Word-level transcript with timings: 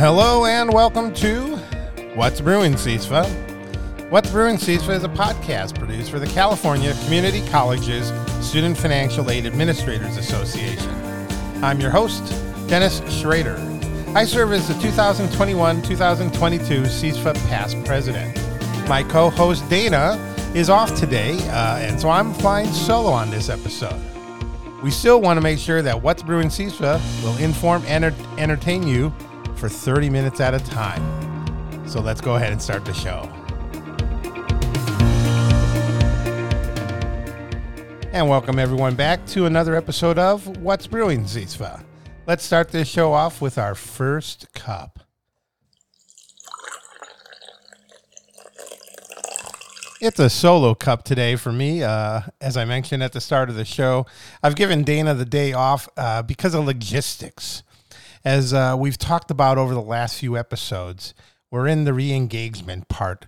Hello 0.00 0.46
and 0.46 0.72
welcome 0.72 1.12
to 1.12 1.56
What's 2.14 2.40
Brewing 2.40 2.72
CISFA. 2.72 3.28
What's 4.08 4.30
Brewing 4.30 4.56
CISFA 4.56 4.96
is 4.96 5.04
a 5.04 5.10
podcast 5.10 5.78
produced 5.78 6.10
for 6.10 6.18
the 6.18 6.26
California 6.28 6.94
Community 7.04 7.46
Colleges 7.48 8.10
Student 8.40 8.78
Financial 8.78 9.30
Aid 9.30 9.44
Administrators 9.44 10.16
Association. 10.16 10.90
I'm 11.62 11.78
your 11.82 11.90
host, 11.90 12.26
Dennis 12.66 13.02
Schrader. 13.20 13.58
I 14.14 14.24
serve 14.24 14.52
as 14.52 14.68
the 14.68 14.74
2021 14.80 15.82
2022 15.82 16.64
CISFA 16.84 17.34
past 17.50 17.76
president. 17.84 18.34
My 18.88 19.02
co 19.02 19.28
host 19.28 19.68
Dana 19.68 20.16
is 20.54 20.70
off 20.70 20.98
today, 20.98 21.36
uh, 21.50 21.76
and 21.76 22.00
so 22.00 22.08
I'm 22.08 22.32
flying 22.32 22.72
solo 22.72 23.10
on 23.10 23.28
this 23.28 23.50
episode. 23.50 24.00
We 24.82 24.90
still 24.90 25.20
want 25.20 25.36
to 25.36 25.42
make 25.42 25.58
sure 25.58 25.82
that 25.82 26.00
What's 26.00 26.22
Brewing 26.22 26.48
CISFA 26.48 27.22
will 27.22 27.36
inform 27.36 27.84
and 27.86 28.06
entertain 28.38 28.88
you 28.88 29.12
for 29.60 29.68
30 29.68 30.08
minutes 30.08 30.40
at 30.40 30.54
a 30.54 30.58
time. 30.58 31.86
So 31.86 32.00
let's 32.00 32.22
go 32.22 32.36
ahead 32.36 32.50
and 32.50 32.62
start 32.62 32.82
the 32.86 32.94
show. 32.94 33.28
And 38.14 38.26
welcome 38.26 38.58
everyone 38.58 38.94
back 38.94 39.24
to 39.26 39.44
another 39.44 39.76
episode 39.76 40.18
of 40.18 40.46
What's 40.56 40.86
Brewing 40.86 41.24
CISFA. 41.24 41.84
Let's 42.26 42.42
start 42.42 42.70
this 42.70 42.88
show 42.88 43.12
off 43.12 43.42
with 43.42 43.58
our 43.58 43.74
first 43.74 44.50
cup. 44.54 45.00
It's 50.00 50.18
a 50.18 50.30
solo 50.30 50.74
cup 50.74 51.04
today 51.04 51.36
for 51.36 51.52
me. 51.52 51.82
Uh, 51.82 52.22
as 52.40 52.56
I 52.56 52.64
mentioned 52.64 53.02
at 53.02 53.12
the 53.12 53.20
start 53.20 53.50
of 53.50 53.56
the 53.56 53.66
show, 53.66 54.06
I've 54.42 54.56
given 54.56 54.84
Dana 54.84 55.12
the 55.12 55.26
day 55.26 55.52
off 55.52 55.86
uh, 55.98 56.22
because 56.22 56.54
of 56.54 56.64
logistics. 56.64 57.62
As 58.24 58.52
uh, 58.52 58.76
we've 58.78 58.98
talked 58.98 59.30
about 59.30 59.56
over 59.56 59.72
the 59.72 59.80
last 59.80 60.18
few 60.18 60.36
episodes, 60.36 61.14
we're 61.50 61.66
in 61.66 61.84
the 61.84 61.94
re 61.94 62.12
engagement 62.12 62.88
part 62.88 63.26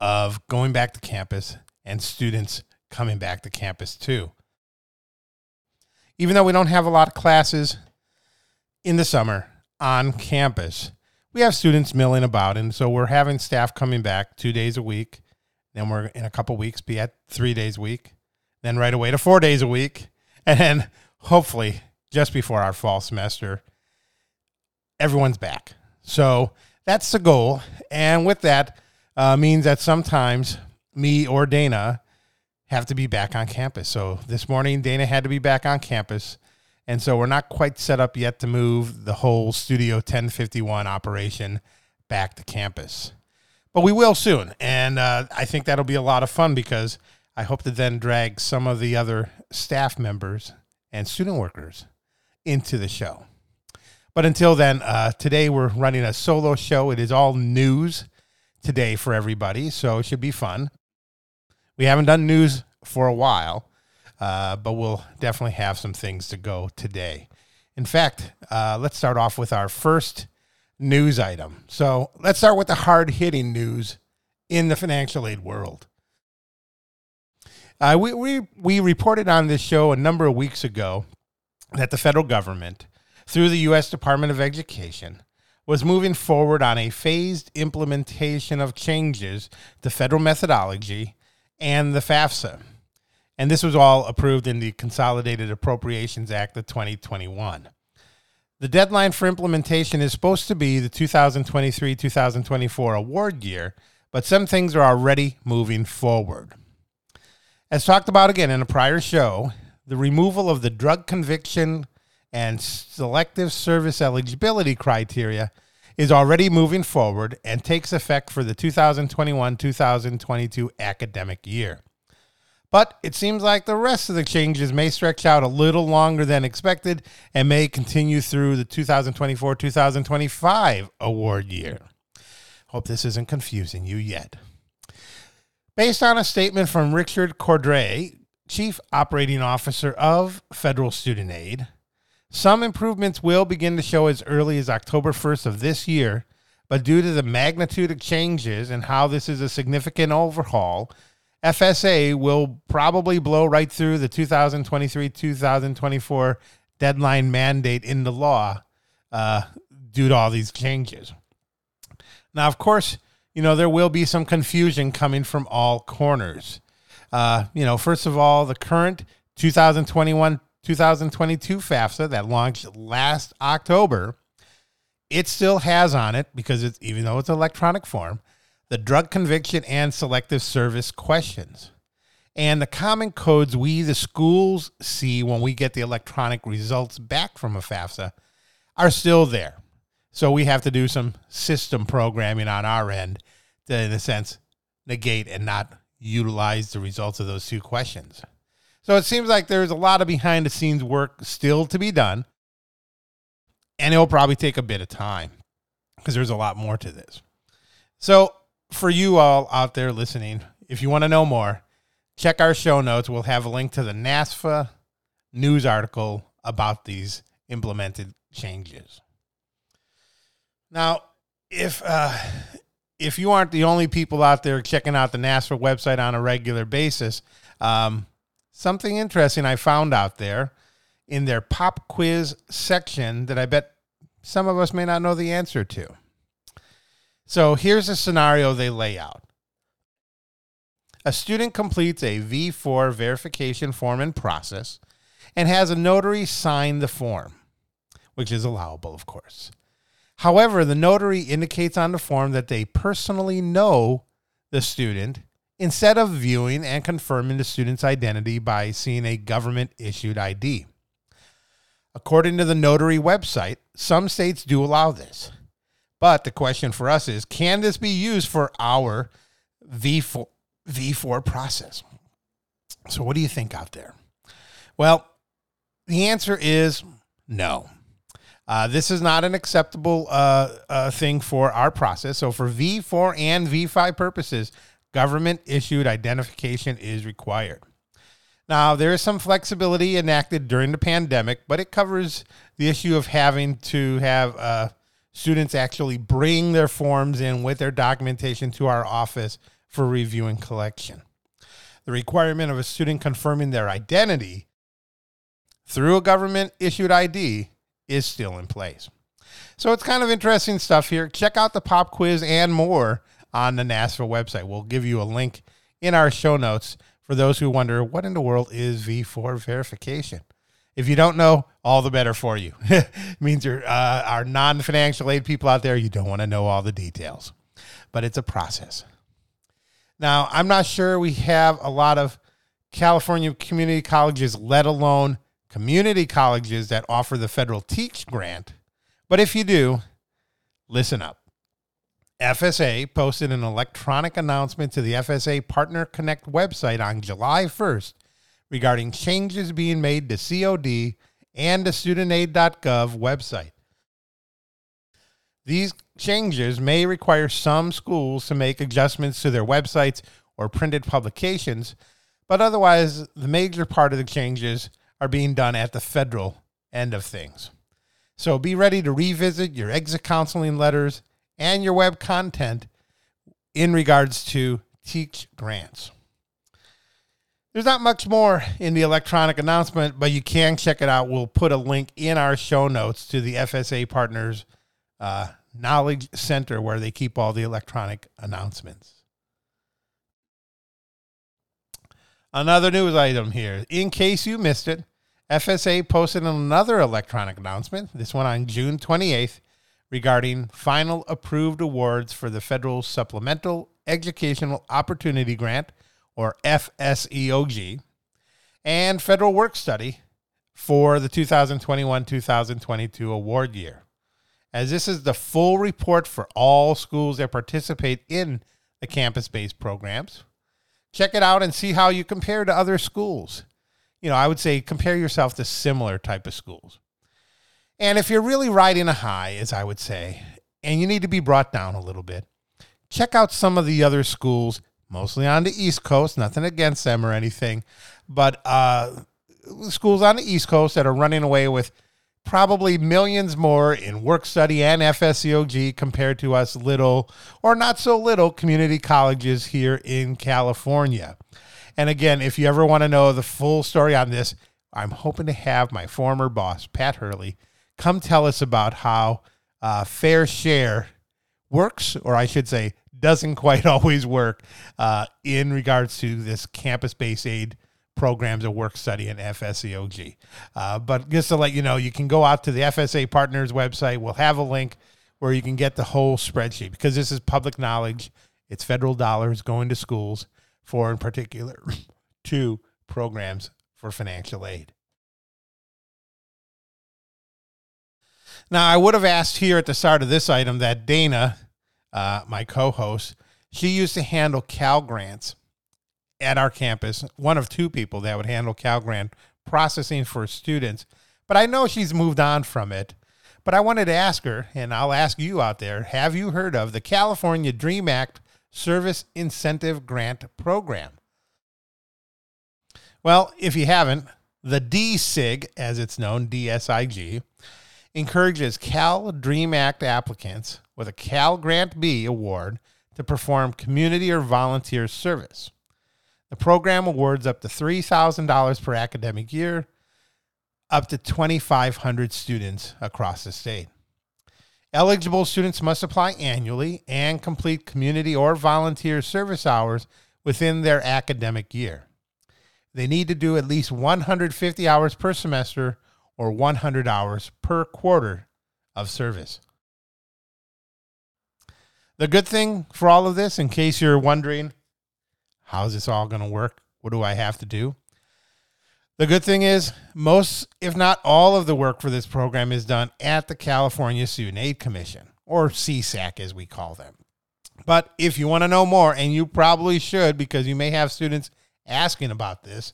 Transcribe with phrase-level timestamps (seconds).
[0.00, 4.32] of going back to campus and students coming back to campus too.
[6.18, 7.76] Even though we don't have a lot of classes
[8.82, 10.90] in the summer on campus,
[11.32, 12.56] we have students milling about.
[12.56, 15.20] And so we're having staff coming back two days a week.
[15.74, 18.14] Then we're in a couple weeks be at three days a week.
[18.62, 20.08] Then right away to four days a week.
[20.48, 21.80] And then hopefully
[22.12, 23.64] just before our fall semester,
[24.98, 25.72] everyone's back.
[26.02, 26.52] So
[26.84, 27.62] that's the goal.
[27.90, 28.78] And with that,
[29.16, 30.58] uh, means that sometimes
[30.94, 32.00] me or Dana
[32.66, 33.88] have to be back on campus.
[33.88, 36.38] So this morning, Dana had to be back on campus.
[36.86, 41.60] And so we're not quite set up yet to move the whole Studio 1051 operation
[42.08, 43.12] back to campus.
[43.72, 44.54] But we will soon.
[44.60, 46.98] And uh, I think that'll be a lot of fun because
[47.36, 50.52] I hope to then drag some of the other staff members
[50.92, 51.84] and student workers
[52.44, 53.24] into the show.
[54.16, 56.90] But until then, uh, today we're running a solo show.
[56.90, 58.06] It is all news
[58.62, 60.70] today for everybody, so it should be fun.
[61.76, 63.68] We haven't done news for a while,
[64.18, 67.28] uh, but we'll definitely have some things to go today.
[67.76, 70.28] In fact, uh, let's start off with our first
[70.78, 71.64] news item.
[71.68, 73.98] So let's start with the hard hitting news
[74.48, 75.88] in the financial aid world.
[77.78, 81.04] Uh, we, we, we reported on this show a number of weeks ago
[81.72, 82.86] that the federal government
[83.26, 83.90] through the U.S.
[83.90, 85.22] Department of Education
[85.66, 89.50] was moving forward on a phased implementation of changes
[89.82, 91.16] to federal methodology
[91.58, 92.60] and the FAFSA.
[93.36, 97.68] And this was all approved in the Consolidated Appropriations Act of 2021.
[98.58, 103.74] The deadline for implementation is supposed to be the 2023 2024 award year,
[104.10, 106.52] but some things are already moving forward.
[107.70, 109.52] As talked about again in a prior show,
[109.86, 111.84] the removal of the drug conviction
[112.36, 115.50] and selective service eligibility criteria
[115.96, 121.80] is already moving forward and takes effect for the 2021 2022 academic year.
[122.70, 126.26] But it seems like the rest of the changes may stretch out a little longer
[126.26, 131.78] than expected and may continue through the 2024 2025 award year.
[132.66, 134.36] Hope this isn't confusing you yet.
[135.74, 141.68] Based on a statement from Richard Cordray, Chief Operating Officer of Federal Student Aid,
[142.30, 146.26] some improvements will begin to show as early as October 1st of this year,
[146.68, 150.90] but due to the magnitude of changes and how this is a significant overhaul,
[151.44, 156.38] FSA will probably blow right through the 2023 2024
[156.78, 158.62] deadline mandate in the law
[159.12, 159.42] uh,
[159.92, 161.12] due to all these changes.
[162.34, 162.98] Now, of course,
[163.34, 166.60] you know, there will be some confusion coming from all corners.
[167.12, 169.04] Uh, you know, first of all, the current
[169.36, 174.16] 2021 2022 FAFSA that launched last October,
[175.08, 178.20] it still has on it because it's even though it's electronic form,
[178.68, 181.70] the drug conviction and selective service questions.
[182.34, 187.38] And the common codes we, the schools, see when we get the electronic results back
[187.38, 188.10] from a FAFSA
[188.76, 189.58] are still there.
[190.10, 193.20] So we have to do some system programming on our end
[193.68, 194.38] to, in a sense,
[194.84, 198.20] negate and not utilize the results of those two questions.
[198.86, 201.90] So it seems like there's a lot of behind the scenes work still to be
[201.90, 202.24] done.
[203.80, 205.32] And it'll probably take a bit of time
[205.96, 207.20] because there's a lot more to this.
[207.98, 208.32] So,
[208.70, 211.62] for you all out there listening, if you want to know more,
[212.16, 213.10] check our show notes.
[213.10, 214.68] We'll have a link to the NASFAA
[215.32, 219.00] news article about these implemented changes.
[220.70, 221.02] Now,
[221.50, 222.16] if uh,
[223.00, 226.20] if you aren't the only people out there checking out the NASFAA website on a
[226.22, 227.22] regular basis,
[227.60, 228.06] um,
[228.56, 230.52] something interesting I found out there
[231.06, 233.72] in their pop quiz section that I bet
[234.22, 235.88] some of us may not know the answer to.
[237.26, 239.24] So here's a scenario they lay out.
[241.04, 244.80] A student completes a V4 verification form and process
[245.36, 247.34] and has a notary sign the form,
[248.14, 249.50] which is allowable, of course.
[250.20, 254.04] However, the notary indicates on the form that they personally know
[254.50, 255.20] the student
[255.58, 260.66] instead of viewing and confirming the student's identity by seeing a government issued ID.
[261.94, 265.32] According to the notary website, some states do allow this.
[265.98, 269.10] But the question for us is can this be used for our
[269.66, 270.26] V4,
[270.68, 271.82] V4 process?
[272.88, 273.94] So, what do you think out there?
[274.76, 275.06] Well,
[275.86, 276.84] the answer is
[277.26, 277.70] no.
[278.48, 282.18] Uh, this is not an acceptable uh, uh, thing for our process.
[282.18, 284.52] So, for V4 and V5 purposes,
[284.96, 287.62] government issued identification is required.
[288.48, 292.24] Now, there is some flexibility enacted during the pandemic, but it covers
[292.56, 294.68] the issue of having to have uh,
[295.12, 300.40] students actually bring their forms in with their documentation to our office for review and
[300.40, 301.02] collection.
[301.84, 304.46] The requirement of a student confirming their identity
[305.66, 307.50] through a government issued ID
[307.86, 308.88] is still in place.
[309.58, 311.06] So it's kind of interesting stuff here.
[311.06, 313.02] Check out the pop quiz and more
[313.36, 314.44] on the NASFAA website.
[314.44, 315.42] We'll give you a link
[315.82, 320.22] in our show notes for those who wonder what in the world is V4 verification.
[320.74, 322.54] If you don't know, all the better for you.
[322.62, 322.88] it
[323.20, 325.76] means you're uh, our non-financial aid people out there.
[325.76, 327.34] You don't want to know all the details,
[327.92, 328.84] but it's a process.
[329.98, 332.18] Now, I'm not sure we have a lot of
[332.72, 335.18] California community colleges, let alone
[335.50, 338.54] community colleges that offer the federal Teach grant.
[339.08, 339.82] But if you do,
[340.68, 341.25] listen up.
[342.20, 347.92] FSA posted an electronic announcement to the FSA Partner Connect website on July 1st
[348.50, 350.94] regarding changes being made to COD
[351.34, 353.50] and the studentaid.gov website.
[355.44, 360.00] These changes may require some schools to make adjustments to their websites
[360.38, 361.76] or printed publications,
[362.28, 364.70] but otherwise, the major part of the changes
[365.00, 366.42] are being done at the federal
[366.72, 367.50] end of things.
[368.16, 371.02] So be ready to revisit your exit counseling letters
[371.38, 372.66] and your web content
[373.54, 375.90] in regards to Teach grants.
[377.52, 381.08] There's not much more in the electronic announcement, but you can check it out.
[381.08, 384.44] We'll put a link in our show notes to the FSA Partners
[385.00, 385.28] uh,
[385.58, 388.92] Knowledge Center where they keep all the electronic announcements.
[392.32, 393.64] Another news item here.
[393.68, 394.84] In case you missed it,
[395.30, 399.40] FSA posted another electronic announcement, this one on June 28th,
[399.90, 405.72] regarding final approved awards for the Federal Supplemental Educational Opportunity Grant,
[406.16, 407.80] or FSEOG,
[408.64, 410.00] and Federal Work Study
[410.54, 413.84] for the 2021 2022 award year.
[414.52, 418.42] As this is the full report for all schools that participate in
[418.80, 420.24] the campus based programs
[420.96, 423.44] check it out and see how you compare to other schools.
[424.00, 426.80] You know, I would say compare yourself to similar type of schools.
[427.78, 430.22] And if you're really riding a high, as I would say,
[430.62, 432.24] and you need to be brought down a little bit,
[432.88, 436.16] check out some of the other schools, mostly on the East Coast.
[436.16, 437.64] Nothing against them or anything,
[438.08, 439.00] but uh,
[439.68, 441.70] schools on the East Coast that are running away with
[442.24, 447.08] probably millions more in work study and FSEOG compared to us little
[447.42, 451.16] or not so little community colleges here in California.
[451.76, 454.34] And again, if you ever want to know the full story on this,
[454.72, 457.36] I'm hoping to have my former boss, Pat Hurley,
[457.76, 459.22] come tell us about how
[459.62, 460.88] uh, fair share
[461.50, 464.42] works, or I should say, doesn't quite always work
[464.78, 467.56] uh, in regards to this campus based aid
[467.96, 470.16] programs of work study and FSEOG.
[470.54, 473.52] Uh, but just to let you know, you can go out to the FSA Partners
[473.52, 473.98] website.
[473.98, 474.76] We'll have a link
[475.18, 478.10] where you can get the whole spreadsheet because this is public knowledge.
[478.48, 480.26] It's federal dollars going to schools
[480.62, 481.62] for, in particular,
[482.24, 484.72] two programs for financial aid.
[488.50, 491.36] Now, I would have asked here at the start of this item that Dana,
[491.92, 493.16] uh, my co host,
[493.50, 495.34] she used to handle Cal grants
[496.20, 500.86] at our campus, one of two people that would handle Cal Grant processing for students.
[501.28, 502.94] But I know she's moved on from it.
[503.44, 506.56] But I wanted to ask her, and I'll ask you out there have you heard
[506.56, 510.92] of the California DREAM Act Service Incentive Grant Program?
[513.04, 514.06] Well, if you haven't,
[514.42, 517.22] the DSIG, as it's known, DSIG,
[517.96, 522.60] encourages Cal DREAM Act applicants with a Cal Grant B award
[522.94, 525.50] to perform community or volunteer service.
[526.28, 529.66] The program awards up to $3,000 per academic year,
[530.68, 533.68] up to 2,500 students across the state.
[534.74, 539.86] Eligible students must apply annually and complete community or volunteer service hours
[540.22, 541.84] within their academic year.
[542.74, 545.78] They need to do at least 150 hours per semester
[546.18, 548.26] or 100 hours per quarter
[548.74, 549.40] of service.
[551.98, 554.52] The good thing for all of this, in case you're wondering,
[555.44, 556.62] how's this all going to work?
[556.82, 557.74] What do I have to do?
[558.98, 562.64] The good thing is, most, if not all, of the work for this program is
[562.64, 566.94] done at the California Student Aid Commission, or CSAC as we call them.
[567.66, 570.92] But if you want to know more, and you probably should because you may have
[570.92, 571.30] students
[571.66, 572.72] asking about this,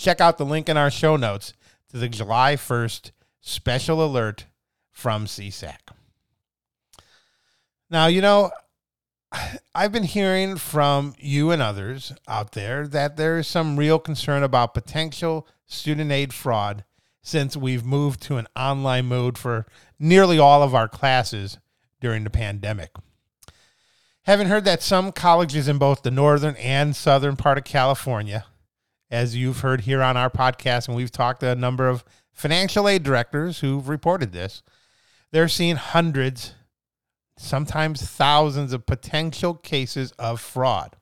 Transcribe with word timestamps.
check 0.00 0.20
out 0.20 0.38
the 0.38 0.46
link 0.46 0.68
in 0.68 0.76
our 0.78 0.90
show 0.90 1.16
notes 1.16 1.52
to 1.90 1.98
the 1.98 2.08
July 2.08 2.56
1st 2.56 3.10
special 3.40 4.02
alert 4.02 4.46
from 4.90 5.26
CSAC. 5.26 5.76
Now, 7.90 8.06
you 8.06 8.22
know, 8.22 8.50
I've 9.74 9.92
been 9.92 10.04
hearing 10.04 10.56
from 10.56 11.14
you 11.18 11.50
and 11.50 11.60
others 11.60 12.14
out 12.26 12.52
there 12.52 12.86
that 12.88 13.16
there 13.16 13.38
is 13.38 13.46
some 13.46 13.76
real 13.76 13.98
concern 13.98 14.42
about 14.42 14.74
potential 14.74 15.46
student 15.66 16.10
aid 16.10 16.32
fraud 16.32 16.84
since 17.22 17.56
we've 17.56 17.84
moved 17.84 18.22
to 18.22 18.38
an 18.38 18.46
online 18.56 19.06
mode 19.06 19.36
for 19.36 19.66
nearly 19.98 20.38
all 20.38 20.62
of 20.62 20.74
our 20.74 20.88
classes 20.88 21.58
during 22.00 22.24
the 22.24 22.30
pandemic. 22.30 22.90
Having 24.22 24.48
heard 24.48 24.64
that 24.64 24.82
some 24.82 25.12
colleges 25.12 25.68
in 25.68 25.76
both 25.76 26.02
the 26.02 26.10
northern 26.10 26.56
and 26.56 26.96
southern 26.96 27.36
part 27.36 27.58
of 27.58 27.64
California, 27.64 28.46
as 29.10 29.36
you've 29.36 29.60
heard 29.60 29.82
here 29.82 30.02
on 30.02 30.16
our 30.16 30.30
podcast, 30.30 30.88
and 30.88 30.96
we've 30.96 31.10
talked 31.10 31.40
to 31.40 31.48
a 31.48 31.54
number 31.56 31.88
of 31.88 32.04
financial 32.32 32.88
aid 32.88 33.02
directors 33.02 33.60
who've 33.60 33.88
reported 33.88 34.32
this, 34.32 34.62
they're 35.32 35.48
seeing 35.48 35.76
hundreds 35.76 36.54
sometimes 37.36 38.02
thousands 38.02 38.72
of 38.72 38.86
potential 38.86 39.54
cases 39.54 40.12
of 40.18 40.40
fraud. 40.40 40.96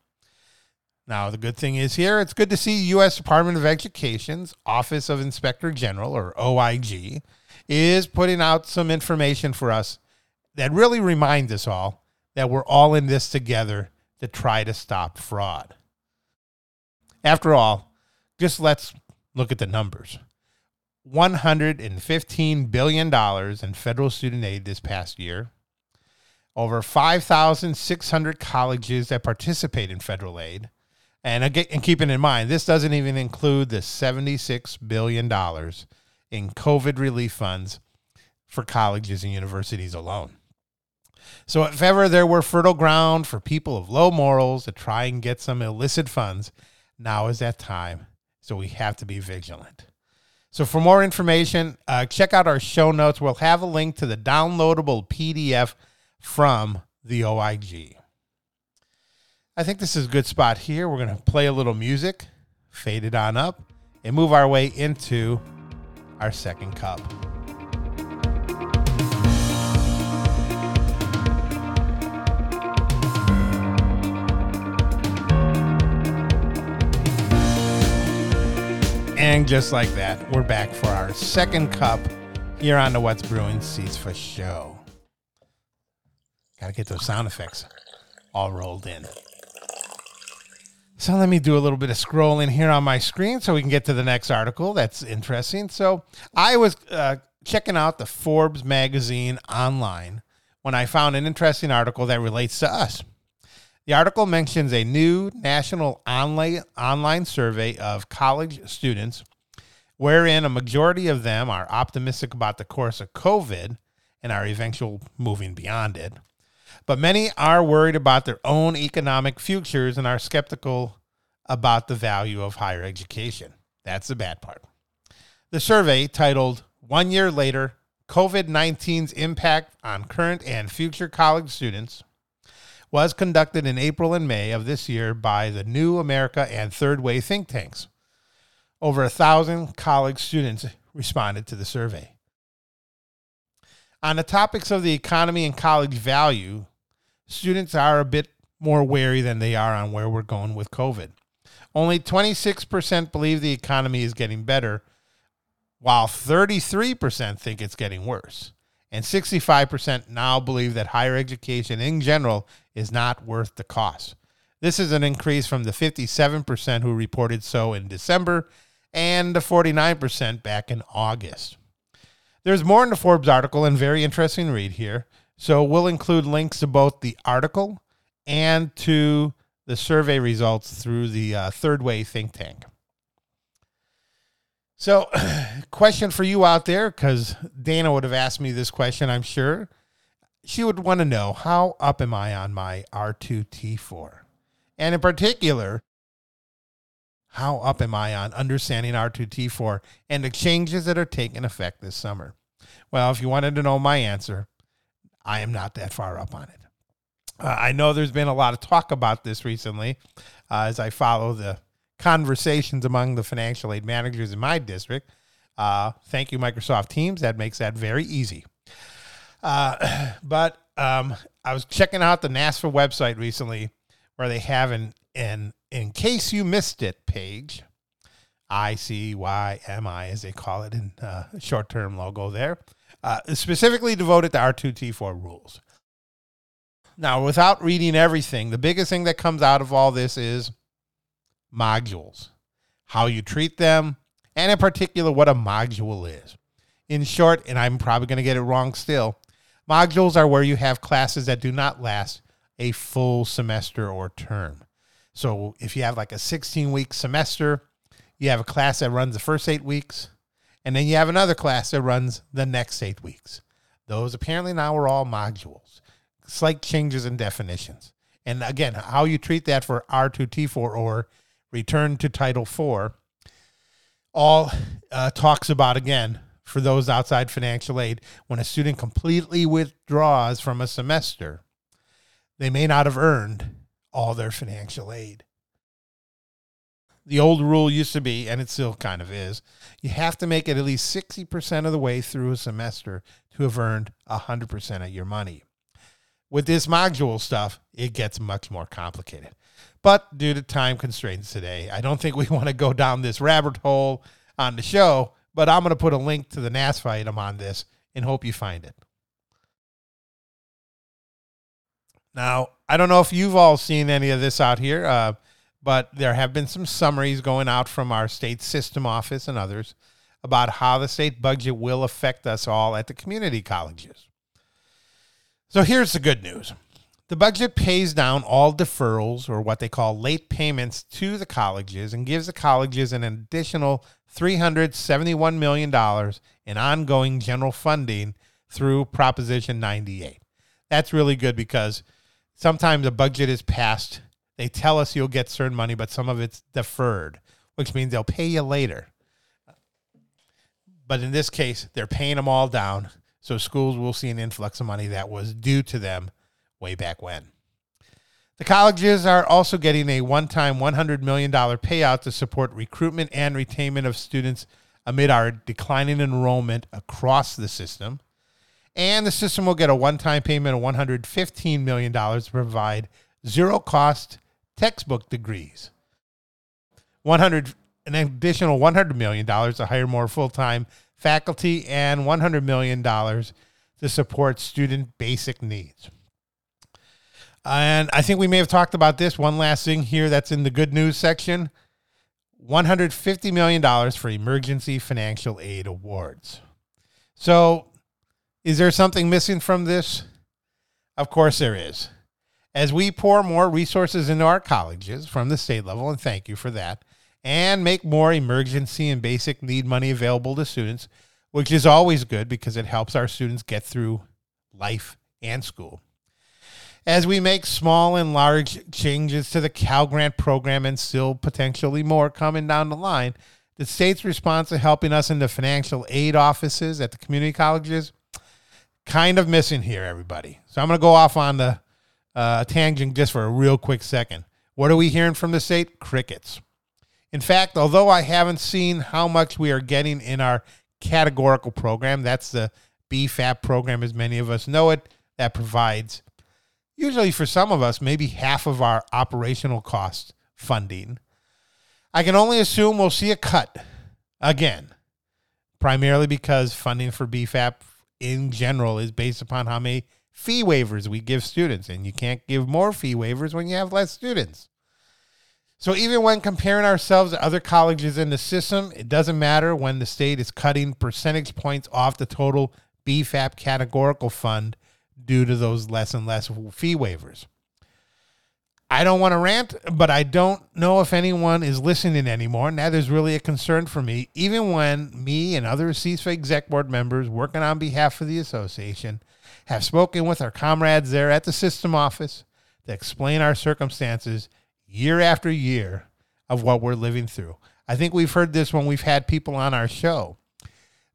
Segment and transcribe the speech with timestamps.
[1.06, 3.16] Now, the good thing is here, it's good to see U.S.
[3.16, 7.22] Department of Education's Office of Inspector General, or OIG,
[7.66, 9.98] is putting out some information for us
[10.54, 15.18] that really reminds us all that we're all in this together to try to stop
[15.18, 15.74] fraud.
[17.24, 17.87] After all,
[18.38, 18.94] just let's
[19.34, 20.18] look at the numbers.
[21.12, 23.14] $115 billion
[23.62, 25.50] in federal student aid this past year,
[26.54, 30.70] over 5,600 colleges that participate in federal aid.
[31.24, 35.26] And, again, and keeping in mind, this doesn't even include the $76 billion
[36.30, 37.80] in COVID relief funds
[38.46, 40.36] for colleges and universities alone.
[41.46, 45.20] So, if ever there were fertile ground for people of low morals to try and
[45.20, 46.52] get some illicit funds,
[46.98, 48.06] now is that time.
[48.48, 49.84] So, we have to be vigilant.
[50.50, 53.20] So, for more information, uh, check out our show notes.
[53.20, 55.74] We'll have a link to the downloadable PDF
[56.18, 57.96] from the OIG.
[59.54, 60.88] I think this is a good spot here.
[60.88, 62.24] We're going to play a little music,
[62.70, 63.60] fade it on up,
[64.02, 65.42] and move our way into
[66.18, 67.02] our second cup.
[79.28, 82.00] And just like that, we're back for our second cup
[82.58, 84.78] here on the What's Brewing CISFA Show.
[86.58, 87.66] Got to get those sound effects
[88.32, 89.04] all rolled in.
[90.96, 93.60] So let me do a little bit of scrolling here on my screen so we
[93.60, 94.72] can get to the next article.
[94.72, 95.68] That's interesting.
[95.68, 96.04] So
[96.34, 100.22] I was uh, checking out the Forbes magazine online
[100.62, 103.04] when I found an interesting article that relates to us.
[103.88, 109.24] The article mentions a new national online online survey of college students
[109.96, 113.78] wherein a majority of them are optimistic about the course of COVID
[114.22, 116.12] and our eventual moving beyond it.
[116.84, 120.98] But many are worried about their own economic futures and are skeptical
[121.46, 123.54] about the value of higher education.
[123.86, 124.62] That's the bad part.
[125.50, 127.72] The survey, titled One Year Later
[128.06, 132.02] COVID 19's Impact on Current and Future College Students,
[132.90, 137.00] was conducted in April and May of this year by the New America and Third
[137.00, 137.88] Way think tanks.
[138.80, 142.12] Over a thousand college students responded to the survey.
[144.02, 146.66] On the topics of the economy and college value,
[147.26, 148.28] students are a bit
[148.60, 151.10] more wary than they are on where we're going with COVID.
[151.74, 154.82] Only 26% believe the economy is getting better,
[155.80, 158.52] while 33% think it's getting worse.
[158.90, 164.14] And 65% now believe that higher education in general is not worth the cost.
[164.60, 168.48] This is an increase from the 57% who reported so in December
[168.92, 171.58] and the 49% back in August.
[172.44, 175.06] There's more in the Forbes article and very interesting read here.
[175.36, 177.78] So we'll include links to both the article
[178.26, 179.34] and to
[179.66, 182.64] the survey results through the uh, Third Way think tank.
[184.80, 185.10] So,
[185.72, 189.68] question for you out there, because Dana would have asked me this question, I'm sure.
[190.44, 194.20] She would want to know how up am I on my R2T4?
[194.78, 195.82] And in particular,
[197.32, 201.96] how up am I on understanding R2T4 and the changes that are taking effect this
[201.96, 202.34] summer?
[202.92, 204.46] Well, if you wanted to know my answer,
[205.24, 206.60] I am not that far up on it.
[207.40, 209.98] Uh, I know there's been a lot of talk about this recently
[210.50, 211.58] uh, as I follow the
[211.98, 215.10] conversations among the financial aid managers in my district.
[215.56, 217.20] Uh, thank you, Microsoft Teams.
[217.20, 218.44] That makes that very easy.
[219.42, 221.14] Uh, but um,
[221.44, 223.70] I was checking out the NASFAA website recently
[224.16, 227.62] where they have an, an in case you missed it page.
[228.50, 232.56] I C Y M I, as they call it in uh, short term logo there,
[233.02, 235.60] uh, specifically devoted to R2T4 rules.
[236.96, 240.50] Now, without reading everything, the biggest thing that comes out of all this is
[241.54, 242.28] modules,
[242.86, 243.96] how you treat them,
[244.36, 246.36] and in particular, what a module is.
[246.88, 249.18] In short, and I'm probably going to get it wrong still,
[249.68, 252.22] modules are where you have classes that do not last
[252.58, 254.64] a full semester or term.
[255.12, 257.62] So if you have like a 16 week semester,
[258.18, 260.08] you have a class that runs the first eight weeks,
[260.64, 263.42] and then you have another class that runs the next eight weeks.
[263.86, 265.80] Those apparently now are all modules,
[266.26, 267.92] slight changes in definitions.
[268.26, 271.08] And again, how you treat that for R2T4 or
[271.52, 272.92] return to Title IV
[274.14, 274.50] all
[274.90, 280.60] uh, talks about again for those outside financial aid when a student completely withdraws from
[280.60, 281.42] a semester,
[282.38, 283.50] they may not have earned
[283.92, 285.24] all their financial aid.
[287.04, 289.40] The old rule used to be, and it still kind of is,
[289.80, 293.02] you have to make it at least 60% of the way through a semester
[293.36, 295.42] to have earned 100% of your money.
[296.30, 299.30] With this module stuff, it gets much more complicated.
[299.82, 303.20] But due to time constraints today, I don't think we want to go down this
[303.20, 304.04] rabbit hole
[304.38, 305.12] on the show.
[305.34, 308.24] But I'm going to put a link to the NASFAA item on this and hope
[308.24, 308.74] you find it.
[312.14, 315.12] Now, I don't know if you've all seen any of this out here, uh,
[315.62, 319.74] but there have been some summaries going out from our state system office and others
[320.24, 324.07] about how the state budget will affect us all at the community colleges.
[325.50, 326.52] So here's the good news
[327.08, 331.94] the budget pays down all deferrals or what they call late payments to the colleges
[331.94, 333.82] and gives the colleges an additional
[334.14, 336.12] $371 million
[336.44, 338.14] in ongoing general funding
[338.50, 340.18] through Proposition 98.
[340.68, 341.82] That's really good because
[342.34, 344.02] sometimes a budget is passed.
[344.36, 347.20] They tell us you'll get certain money, but some of it's deferred,
[347.54, 348.88] which means they'll pay you later.
[350.86, 352.88] But in this case, they're paying them all down.
[353.28, 356.10] So schools will see an influx of money that was due to them
[356.60, 357.24] way back when.
[358.38, 363.36] The colleges are also getting a one time $100 million payout to support recruitment and
[363.36, 364.46] retainment of students
[364.86, 368.00] amid our declining enrollment across the system.
[368.74, 372.88] And the system will get a one time payment of $115 million to provide
[373.26, 374.20] zero cost
[374.56, 375.70] textbook degrees.
[377.02, 377.52] 100
[377.84, 380.66] an additional $100 million to hire more full time
[380.98, 385.90] faculty and $100 million to support student basic needs.
[387.44, 389.18] And I think we may have talked about this.
[389.18, 391.50] One last thing here that's in the good news section
[392.48, 396.40] $150 million for emergency financial aid awards.
[397.14, 397.66] So,
[398.44, 400.04] is there something missing from this?
[400.96, 401.90] Of course, there is.
[402.54, 406.36] As we pour more resources into our colleges from the state level, and thank you
[406.36, 406.84] for that,
[407.24, 410.88] and make more emergency and basic need money available to students,
[411.30, 414.02] which is always good because it helps our students get through
[414.52, 415.80] life and school
[416.88, 421.82] as we make small and large changes to the Cal Grant program and still potentially
[421.82, 423.14] more coming down the line,
[423.56, 427.92] the state's response to helping us in the financial aid offices at the community colleges
[428.86, 430.38] kind of missing here, everybody.
[430.46, 431.60] So I'm going to go off on the
[432.14, 434.24] uh, tangent just for a real quick second.
[434.54, 435.80] What are we hearing from the state?
[435.80, 436.40] Crickets.
[437.12, 440.44] In fact, although I haven't seen how much we are getting in our
[440.80, 442.50] categorical program, that's the
[442.90, 446.02] BFAP program as many of us know it, that provides
[446.76, 450.98] usually for some of us, maybe half of our operational cost funding.
[451.92, 453.56] I can only assume we'll see a cut
[454.20, 454.74] again,
[455.58, 457.54] primarily because funding for BFAP
[458.00, 462.24] in general is based upon how many fee waivers we give students, and you can't
[462.26, 464.48] give more fee waivers when you have less students.
[465.60, 469.80] So even when comparing ourselves to other colleges in the system, it doesn't matter when
[469.80, 472.52] the state is cutting percentage points off the total
[472.86, 474.56] BFAP categorical fund
[475.04, 477.26] due to those less and less fee waivers.
[478.70, 482.50] I don't want to rant, but I don't know if anyone is listening anymore.
[482.52, 486.70] That is really a concern for me, even when me and other CSFA exec board
[486.70, 489.00] members working on behalf of the association
[489.46, 492.24] have spoken with our comrades there at the system office
[492.66, 494.28] to explain our circumstances
[494.68, 495.88] year after year
[496.28, 497.36] of what we're living through.
[497.66, 500.18] I think we've heard this when we've had people on our show.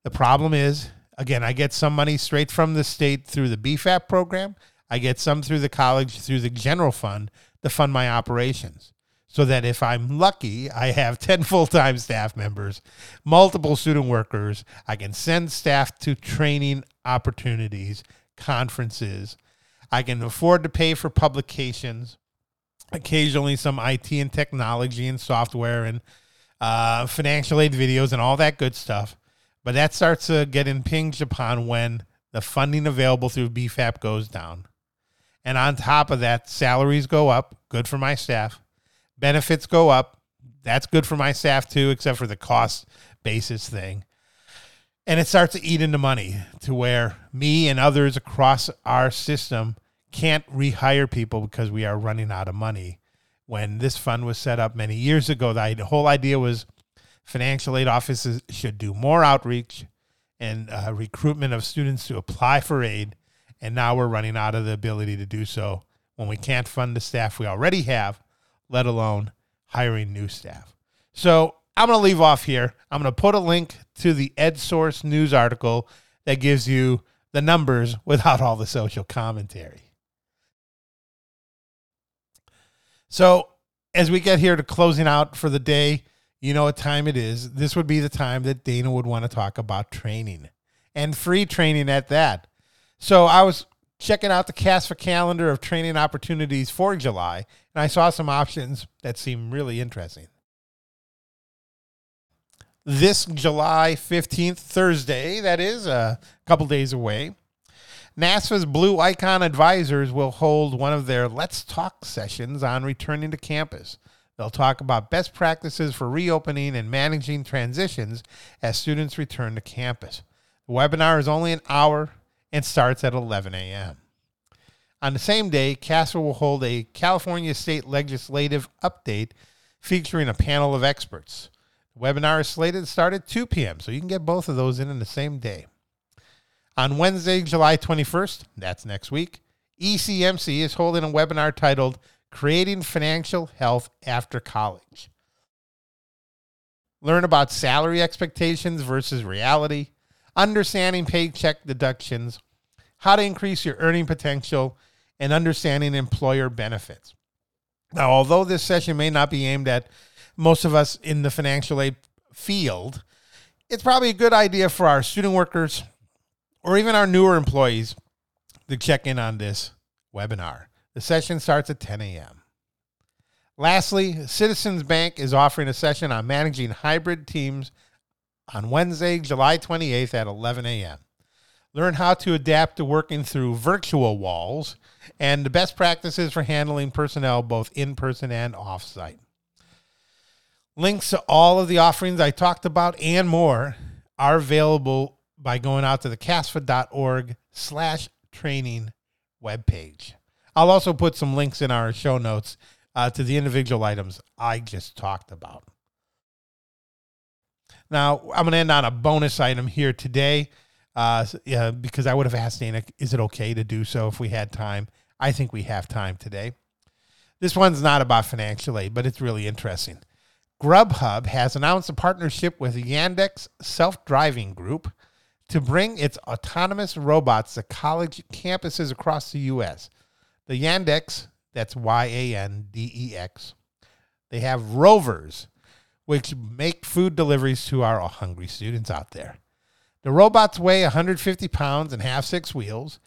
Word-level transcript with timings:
The 0.03 0.11
problem 0.11 0.53
is 0.53 0.91
Again, 1.17 1.43
I 1.43 1.53
get 1.53 1.73
some 1.73 1.93
money 1.93 2.17
straight 2.17 2.51
from 2.51 2.73
the 2.73 2.83
state 2.83 3.25
through 3.25 3.49
the 3.49 3.57
BFAP 3.57 4.07
program. 4.07 4.55
I 4.89 4.97
get 4.99 5.19
some 5.19 5.41
through 5.41 5.59
the 5.59 5.69
college 5.69 6.19
through 6.19 6.39
the 6.39 6.49
general 6.49 6.91
fund 6.91 7.31
to 7.61 7.69
fund 7.69 7.93
my 7.93 8.09
operations. 8.09 8.93
So 9.27 9.45
that 9.45 9.65
if 9.65 9.81
I'm 9.81 10.19
lucky, 10.19 10.69
I 10.69 10.91
have 10.91 11.19
10 11.19 11.43
full 11.43 11.67
time 11.67 11.97
staff 11.97 12.35
members, 12.35 12.81
multiple 13.23 13.75
student 13.75 14.05
workers. 14.05 14.63
I 14.87 14.95
can 14.95 15.13
send 15.13 15.51
staff 15.51 15.97
to 15.99 16.15
training 16.15 16.83
opportunities, 17.05 18.03
conferences. 18.37 19.37
I 19.91 20.03
can 20.03 20.21
afford 20.23 20.63
to 20.63 20.69
pay 20.69 20.95
for 20.95 21.09
publications, 21.09 22.17
occasionally 22.91 23.55
some 23.55 23.79
IT 23.79 24.11
and 24.11 24.31
technology 24.31 25.07
and 25.07 25.19
software 25.19 25.85
and 25.85 26.01
uh, 26.61 27.07
financial 27.07 27.59
aid 27.59 27.73
videos 27.73 28.13
and 28.13 28.21
all 28.21 28.37
that 28.37 28.57
good 28.57 28.75
stuff. 28.75 29.17
But 29.63 29.75
that 29.75 29.93
starts 29.93 30.27
to 30.27 30.45
get 30.45 30.67
impinged 30.67 31.21
upon 31.21 31.67
when 31.67 32.03
the 32.31 32.41
funding 32.41 32.85
available 32.87 33.29
through 33.29 33.49
BFAP 33.49 33.99
goes 33.99 34.27
down. 34.27 34.65
And 35.45 35.57
on 35.57 35.75
top 35.75 36.11
of 36.11 36.19
that, 36.21 36.49
salaries 36.49 37.07
go 37.07 37.29
up, 37.29 37.57
good 37.69 37.87
for 37.87 37.97
my 37.97 38.15
staff. 38.15 38.59
Benefits 39.17 39.65
go 39.65 39.89
up, 39.89 40.19
that's 40.63 40.87
good 40.87 41.05
for 41.05 41.15
my 41.15 41.31
staff 41.31 41.69
too, 41.69 41.89
except 41.89 42.17
for 42.17 42.27
the 42.27 42.35
cost 42.35 42.87
basis 43.23 43.69
thing. 43.69 44.05
And 45.05 45.19
it 45.19 45.27
starts 45.27 45.53
to 45.53 45.63
eat 45.63 45.81
into 45.81 45.97
money 45.97 46.37
to 46.61 46.73
where 46.73 47.17
me 47.33 47.67
and 47.67 47.79
others 47.79 48.15
across 48.15 48.69
our 48.85 49.11
system 49.11 49.75
can't 50.13 50.45
rehire 50.47 51.09
people 51.09 51.41
because 51.41 51.69
we 51.71 51.83
are 51.83 51.97
running 51.97 52.31
out 52.31 52.47
of 52.47 52.55
money. 52.55 52.99
When 53.45 53.79
this 53.79 53.97
fund 53.97 54.25
was 54.25 54.37
set 54.37 54.59
up 54.59 54.75
many 54.75 54.95
years 54.95 55.29
ago, 55.29 55.51
the 55.51 55.85
whole 55.85 56.07
idea 56.07 56.39
was 56.39 56.65
financial 57.25 57.75
aid 57.75 57.87
offices 57.87 58.41
should 58.49 58.77
do 58.77 58.93
more 58.93 59.23
outreach 59.23 59.85
and 60.39 60.69
uh, 60.69 60.93
recruitment 60.93 61.53
of 61.53 61.65
students 61.65 62.07
to 62.07 62.17
apply 62.17 62.61
for 62.61 62.83
aid. 62.83 63.15
And 63.59 63.75
now 63.75 63.95
we're 63.95 64.07
running 64.07 64.37
out 64.37 64.55
of 64.55 64.65
the 64.65 64.73
ability 64.73 65.17
to 65.17 65.25
do 65.25 65.45
so 65.45 65.83
when 66.15 66.27
we 66.27 66.37
can't 66.37 66.67
fund 66.67 66.95
the 66.95 67.01
staff 67.01 67.39
we 67.39 67.45
already 67.45 67.81
have, 67.83 68.21
let 68.69 68.85
alone 68.85 69.31
hiring 69.67 70.13
new 70.13 70.27
staff. 70.27 70.75
So 71.13 71.55
I'm 71.75 71.87
going 71.87 71.97
to 71.97 72.03
leave 72.03 72.21
off 72.21 72.45
here. 72.45 72.75
I'm 72.91 73.01
going 73.01 73.13
to 73.13 73.21
put 73.21 73.35
a 73.35 73.39
link 73.39 73.75
to 73.95 74.13
the 74.13 74.31
EdSource 74.37 75.03
news 75.03 75.33
article 75.33 75.87
that 76.25 76.39
gives 76.39 76.67
you 76.67 77.01
the 77.31 77.41
numbers 77.41 77.95
without 78.05 78.41
all 78.41 78.55
the 78.55 78.67
social 78.67 79.03
commentary. 79.03 79.92
So, 83.13 83.49
as 83.93 84.09
we 84.09 84.19
get 84.19 84.39
here 84.39 84.55
to 84.55 84.63
closing 84.63 85.05
out 85.05 85.35
for 85.35 85.47
the 85.47 85.59
day, 85.59 86.01
you 86.41 86.51
know 86.51 86.63
what 86.63 86.75
time 86.75 87.07
it 87.07 87.15
is. 87.15 87.53
This 87.53 87.75
would 87.75 87.85
be 87.85 87.99
the 87.99 88.09
time 88.09 88.41
that 88.41 88.63
Dana 88.63 88.91
would 88.91 89.05
want 89.05 89.23
to 89.23 89.29
talk 89.29 89.59
about 89.59 89.91
training 89.91 90.49
and 90.95 91.15
free 91.15 91.45
training 91.45 91.89
at 91.89 92.07
that. 92.07 92.47
So, 92.97 93.25
I 93.25 93.43
was 93.43 93.67
checking 93.99 94.31
out 94.31 94.47
the 94.47 94.53
CASFA 94.53 94.97
calendar 94.97 95.51
of 95.51 95.61
training 95.61 95.95
opportunities 95.95 96.71
for 96.71 96.95
July, 96.95 97.45
and 97.75 97.83
I 97.83 97.85
saw 97.85 98.09
some 98.09 98.29
options 98.29 98.87
that 99.03 99.19
seem 99.19 99.51
really 99.51 99.79
interesting. 99.79 100.25
This 102.83 103.25
July 103.25 103.95
15th, 103.95 104.57
Thursday, 104.57 105.39
that 105.39 105.59
is 105.59 105.85
uh, 105.85 106.15
a 106.19 106.47
couple 106.47 106.65
days 106.65 106.93
away, 106.93 107.35
NASFAA's 108.15 108.65
Blue 108.65 108.99
Icon 108.99 109.41
advisors 109.41 110.11
will 110.11 110.29
hold 110.29 110.77
one 110.77 110.93
of 110.93 111.07
their 111.07 111.27
Let's 111.27 111.63
Talk 111.63 112.05
sessions 112.05 112.61
on 112.61 112.83
returning 112.83 113.31
to 113.31 113.37
campus. 113.37 113.97
They'll 114.37 114.51
talk 114.51 114.81
about 114.81 115.09
best 115.09 115.33
practices 115.33 115.95
for 115.95 116.07
reopening 116.07 116.75
and 116.75 116.91
managing 116.91 117.43
transitions 117.43 118.21
as 118.61 118.77
students 118.77 119.17
return 119.17 119.55
to 119.55 119.61
campus. 119.61 120.21
The 120.67 120.73
webinar 120.73 121.19
is 121.19 121.27
only 121.27 121.53
an 121.53 121.61
hour 121.67 122.11
and 122.51 122.63
starts 122.63 123.03
at 123.03 123.15
11 123.15 123.55
a.m. 123.55 123.97
On 125.01 125.13
the 125.13 125.19
same 125.19 125.49
day, 125.49 125.75
CASFA 125.75 126.21
will 126.21 126.33
hold 126.33 126.63
a 126.63 126.83
California 126.93 127.55
State 127.55 127.87
Legislative 127.87 128.69
update 128.83 129.31
featuring 129.79 130.29
a 130.29 130.35
panel 130.35 130.75
of 130.75 130.83
experts. 130.83 131.49
The 131.95 132.05
webinar 132.05 132.41
is 132.41 132.47
slated 132.47 132.83
to 132.83 132.89
start 132.89 133.15
at 133.15 133.27
2 133.27 133.47
p.m., 133.47 133.79
so 133.79 133.91
you 133.91 133.99
can 133.99 134.07
get 134.07 134.23
both 134.23 134.47
of 134.49 134.55
those 134.55 134.79
in 134.79 134.91
in 134.91 134.99
the 134.99 135.05
same 135.05 135.39
day. 135.39 135.65
On 136.75 136.97
Wednesday, 136.97 137.43
July 137.43 137.77
21st, 137.77 138.45
that's 138.57 138.83
next 138.83 139.11
week, 139.11 139.41
ECMC 139.79 140.59
is 140.59 140.73
holding 140.73 141.03
a 141.03 141.07
webinar 141.07 141.55
titled 141.55 141.99
Creating 142.31 142.81
Financial 142.81 143.45
Health 143.45 143.91
After 144.07 144.39
College. 144.39 145.11
Learn 146.99 147.23
about 147.23 147.51
salary 147.51 148.01
expectations 148.01 148.81
versus 148.81 149.23
reality, 149.23 149.89
understanding 150.35 151.05
paycheck 151.05 151.63
deductions, 151.63 152.39
how 152.97 153.17
to 153.17 153.21
increase 153.21 153.65
your 153.65 153.75
earning 153.77 154.07
potential, 154.07 154.75
and 155.19 155.31
understanding 155.31 155.93
employer 155.93 156.49
benefits. 156.49 157.13
Now, 157.93 158.09
although 158.09 158.43
this 158.43 158.63
session 158.63 158.97
may 158.97 159.11
not 159.11 159.29
be 159.29 159.45
aimed 159.45 159.67
at 159.67 159.85
most 160.35 160.65
of 160.65 160.73
us 160.73 160.95
in 161.03 161.21
the 161.21 161.29
financial 161.29 161.79
aid 161.79 161.97
field, 162.33 163.03
it's 163.69 163.83
probably 163.83 164.09
a 164.09 164.13
good 164.13 164.33
idea 164.33 164.69
for 164.69 164.87
our 164.87 165.03
student 165.03 165.35
workers 165.35 165.83
or 166.63 166.77
even 166.77 166.95
our 166.95 167.07
newer 167.07 167.35
employees 167.35 167.95
to 168.69 168.77
check 168.77 169.05
in 169.05 169.19
on 169.19 169.37
this 169.37 169.71
webinar. 170.15 170.65
The 170.93 171.01
session 171.01 171.39
starts 171.39 171.69
at 171.69 171.79
10 171.79 172.01
a.m. 172.01 172.41
Lastly, 173.57 174.25
Citizens 174.27 174.83
Bank 174.83 175.19
is 175.19 175.33
offering 175.33 175.67
a 175.67 175.73
session 175.73 176.11
on 176.11 176.25
managing 176.25 176.71
hybrid 176.71 177.27
teams 177.27 177.71
on 178.51 178.69
Wednesday, 178.69 179.19
July 179.19 179.57
28th 179.57 180.13
at 180.13 180.27
11 180.27 180.65
a.m. 180.65 180.99
Learn 181.73 181.95
how 181.95 182.13
to 182.13 182.33
adapt 182.33 182.77
to 182.77 182.85
working 182.85 183.23
through 183.23 183.55
virtual 183.55 184.17
walls 184.17 184.75
and 185.19 185.45
the 185.45 185.49
best 185.49 185.75
practices 185.75 186.31
for 186.31 186.43
handling 186.43 186.91
personnel 186.91 187.41
both 187.41 187.71
in 187.73 187.95
person 187.95 188.31
and 188.31 188.55
off 188.55 188.83
site. 188.83 189.19
Links 190.75 191.09
to 191.11 191.19
all 191.27 191.59
of 191.59 191.67
the 191.67 191.79
offerings 191.79 192.19
I 192.19 192.31
talked 192.31 192.65
about 192.65 192.99
and 192.99 193.27
more 193.27 193.75
are 194.17 194.37
available 194.37 195.19
by 195.43 195.57
going 195.57 195.83
out 195.83 196.01
to 196.01 196.09
the 196.09 196.17
casfa.org 196.17 197.35
slash 197.51 198.09
training 198.31 198.91
webpage. 199.43 200.13
I'll 200.55 200.71
also 200.71 200.93
put 200.93 201.15
some 201.15 201.35
links 201.35 201.61
in 201.61 201.69
our 201.69 201.91
show 201.91 202.17
notes 202.17 202.57
uh, 202.95 203.09
to 203.11 203.23
the 203.23 203.37
individual 203.37 203.83
items 203.83 204.21
I 204.37 204.59
just 204.59 204.95
talked 204.95 205.31
about. 205.31 205.65
Now, 207.91 208.21
I'm 208.33 208.45
going 208.45 208.53
to 208.53 208.57
end 208.57 208.71
on 208.71 208.85
a 208.85 208.91
bonus 208.91 209.39
item 209.39 209.67
here 209.67 209.93
today 209.93 210.49
uh, 210.95 211.25
yeah, 211.45 211.71
because 211.71 212.07
I 212.07 212.13
would 212.13 212.25
have 212.25 212.35
asked 212.35 212.59
Dana, 212.59 212.83
is 212.99 213.13
it 213.13 213.19
okay 213.19 213.53
to 213.53 213.63
do 213.63 213.83
so 213.83 214.07
if 214.07 214.19
we 214.19 214.29
had 214.29 214.51
time? 214.51 214.87
I 215.19 215.31
think 215.31 215.51
we 215.53 215.63
have 215.63 215.87
time 215.87 216.17
today. 216.17 216.53
This 217.39 217.55
one's 217.55 217.81
not 217.81 218.01
about 218.01 218.25
financial 218.25 218.77
aid, 218.77 218.93
but 218.93 219.05
it's 219.05 219.21
really 219.21 219.47
interesting. 219.47 219.99
Grubhub 220.61 221.25
has 221.25 221.55
announced 221.55 221.89
a 221.89 221.93
partnership 221.93 222.59
with 222.59 222.75
Yandex 222.75 223.47
Self 223.61 224.05
Driving 224.05 224.53
Group 224.53 224.91
to 225.49 225.61
bring 225.61 225.97
its 225.97 226.17
autonomous 226.19 226.97
robots 226.97 227.55
to 227.55 227.63
college 227.63 228.23
campuses 228.33 228.91
across 228.91 229.31
the 229.31 229.39
U.S. 229.39 229.89
The 230.47 230.61
Yandex, 230.61 231.27
that's 231.53 231.75
Y 231.75 232.05
A 232.05 232.35
N 232.35 232.67
D 232.71 232.91
E 232.93 233.15
X, 233.15 233.53
they 234.29 234.39
have 234.39 234.73
rovers, 234.73 235.47
which 236.05 236.35
make 236.35 236.85
food 236.85 237.15
deliveries 237.15 237.65
to 237.67 237.83
our 237.83 237.99
hungry 238.09 238.47
students 238.47 238.89
out 238.89 239.11
there. 239.11 239.37
The 240.03 240.11
robots 240.11 240.59
weigh 240.59 240.83
150 240.83 241.47
pounds 241.47 241.93
and 241.93 242.01
have 242.01 242.25
six 242.25 242.53
wheels. 242.53 242.99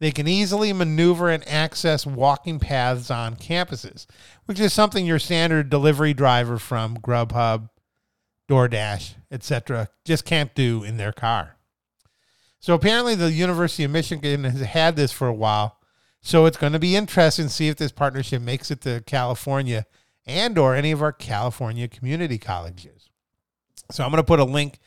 They 0.00 0.10
can 0.10 0.26
easily 0.26 0.72
maneuver 0.72 1.30
and 1.30 1.48
access 1.48 2.04
walking 2.04 2.58
paths 2.58 3.10
on 3.10 3.36
campuses, 3.36 4.06
which 4.46 4.58
is 4.58 4.72
something 4.72 5.06
your 5.06 5.20
standard 5.20 5.70
delivery 5.70 6.12
driver 6.12 6.58
from 6.58 6.96
Grubhub, 6.96 7.70
DoorDash, 8.50 9.14
etc., 9.30 9.88
just 10.04 10.24
can't 10.24 10.54
do 10.54 10.82
in 10.82 10.96
their 10.96 11.12
car. 11.12 11.56
So 12.62 12.74
apparently, 12.74 13.16
the 13.16 13.32
University 13.32 13.82
of 13.82 13.90
Michigan 13.90 14.44
has 14.44 14.60
had 14.60 14.94
this 14.94 15.10
for 15.10 15.26
a 15.26 15.34
while. 15.34 15.80
So 16.20 16.46
it's 16.46 16.56
going 16.56 16.72
to 16.72 16.78
be 16.78 16.94
interesting 16.94 17.46
to 17.46 17.50
see 17.50 17.66
if 17.66 17.76
this 17.76 17.90
partnership 17.90 18.40
makes 18.40 18.70
it 18.70 18.80
to 18.82 19.02
California 19.04 19.84
and 20.26 20.56
or 20.56 20.76
any 20.76 20.92
of 20.92 21.02
our 21.02 21.10
California 21.10 21.88
community 21.88 22.38
colleges. 22.38 23.10
So 23.90 24.04
I'm 24.04 24.10
going 24.10 24.22
to 24.22 24.26
put 24.26 24.38
a 24.38 24.44
link 24.44 24.78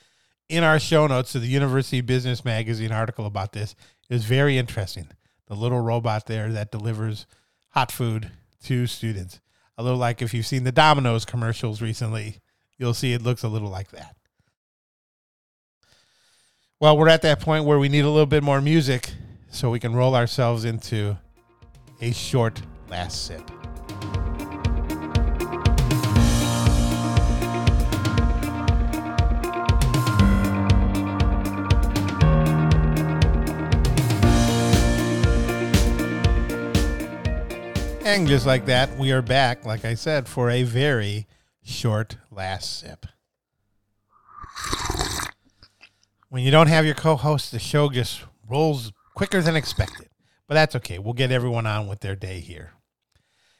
in 0.48 0.64
our 0.64 0.80
show 0.80 1.06
notes 1.06 1.34
to 1.34 1.40
the 1.40 1.48
University 1.48 2.00
Business 2.00 2.46
Magazine 2.46 2.94
article 2.94 3.26
about 3.26 3.52
this. 3.52 3.76
It 4.10 4.14
was 4.14 4.24
very 4.24 4.58
interesting. 4.58 5.10
The 5.48 5.56
little 5.56 5.82
robot 5.82 6.28
there 6.28 6.54
that 6.54 6.72
delivers 6.72 7.26
hot 7.72 7.92
food 7.92 8.32
to 8.64 8.88
students. 8.88 9.42
A 9.78 9.84
little 9.84 10.00
like 10.00 10.22
if 10.22 10.34
you've 10.34 10.48
seen 10.48 10.64
the 10.64 10.72
Domino's 10.72 11.26
commercials 11.26 11.82
recently, 11.82 12.40
you'll 12.78 12.94
see 12.94 13.12
it 13.12 13.22
looks 13.22 13.44
a 13.44 13.50
little 13.50 13.70
like 13.70 13.92
that. 13.92 14.16
Well, 16.86 17.00
we're 17.00 17.10
at 17.10 17.24
that 17.24 17.40
point 17.40 17.66
where 17.66 17.80
we 17.80 17.90
need 17.90 18.06
a 18.06 18.10
little 18.12 18.28
bit 18.28 18.44
more 18.44 18.62
music 18.62 19.10
so 19.50 19.72
we 19.72 19.80
can 19.80 19.96
roll 19.96 20.16
ourselves 20.16 20.66
into 20.66 21.18
a 22.00 22.12
short 22.12 22.62
last 22.92 23.26
sip. 23.26 23.42
And 38.06 38.28
just 38.28 38.46
like 38.46 38.68
that, 38.68 38.96
we 39.00 39.12
are 39.12 39.24
back, 39.24 39.66
like 39.66 39.86
I 39.86 39.96
said, 39.96 40.28
for 40.28 40.52
a 40.52 40.62
very 40.62 41.26
short 41.64 42.18
last 42.30 42.80
sip. 42.80 43.08
When 46.36 46.44
you 46.44 46.52
don't 46.52 46.68
have 46.68 46.86
your 46.86 46.96
co 46.96 47.16
host, 47.16 47.54
the 47.54 47.60
show 47.60 47.90
just 47.90 48.22
rolls 48.50 48.92
quicker 49.14 49.42
than 49.42 49.56
expected. 49.56 50.10
But 50.50 50.56
that's 50.56 50.76
okay. 50.76 51.00
We'll 51.00 51.14
get 51.14 51.32
everyone 51.32 51.66
on 51.66 51.88
with 51.88 52.02
their 52.02 52.18
day 52.18 52.42
here. 52.42 52.74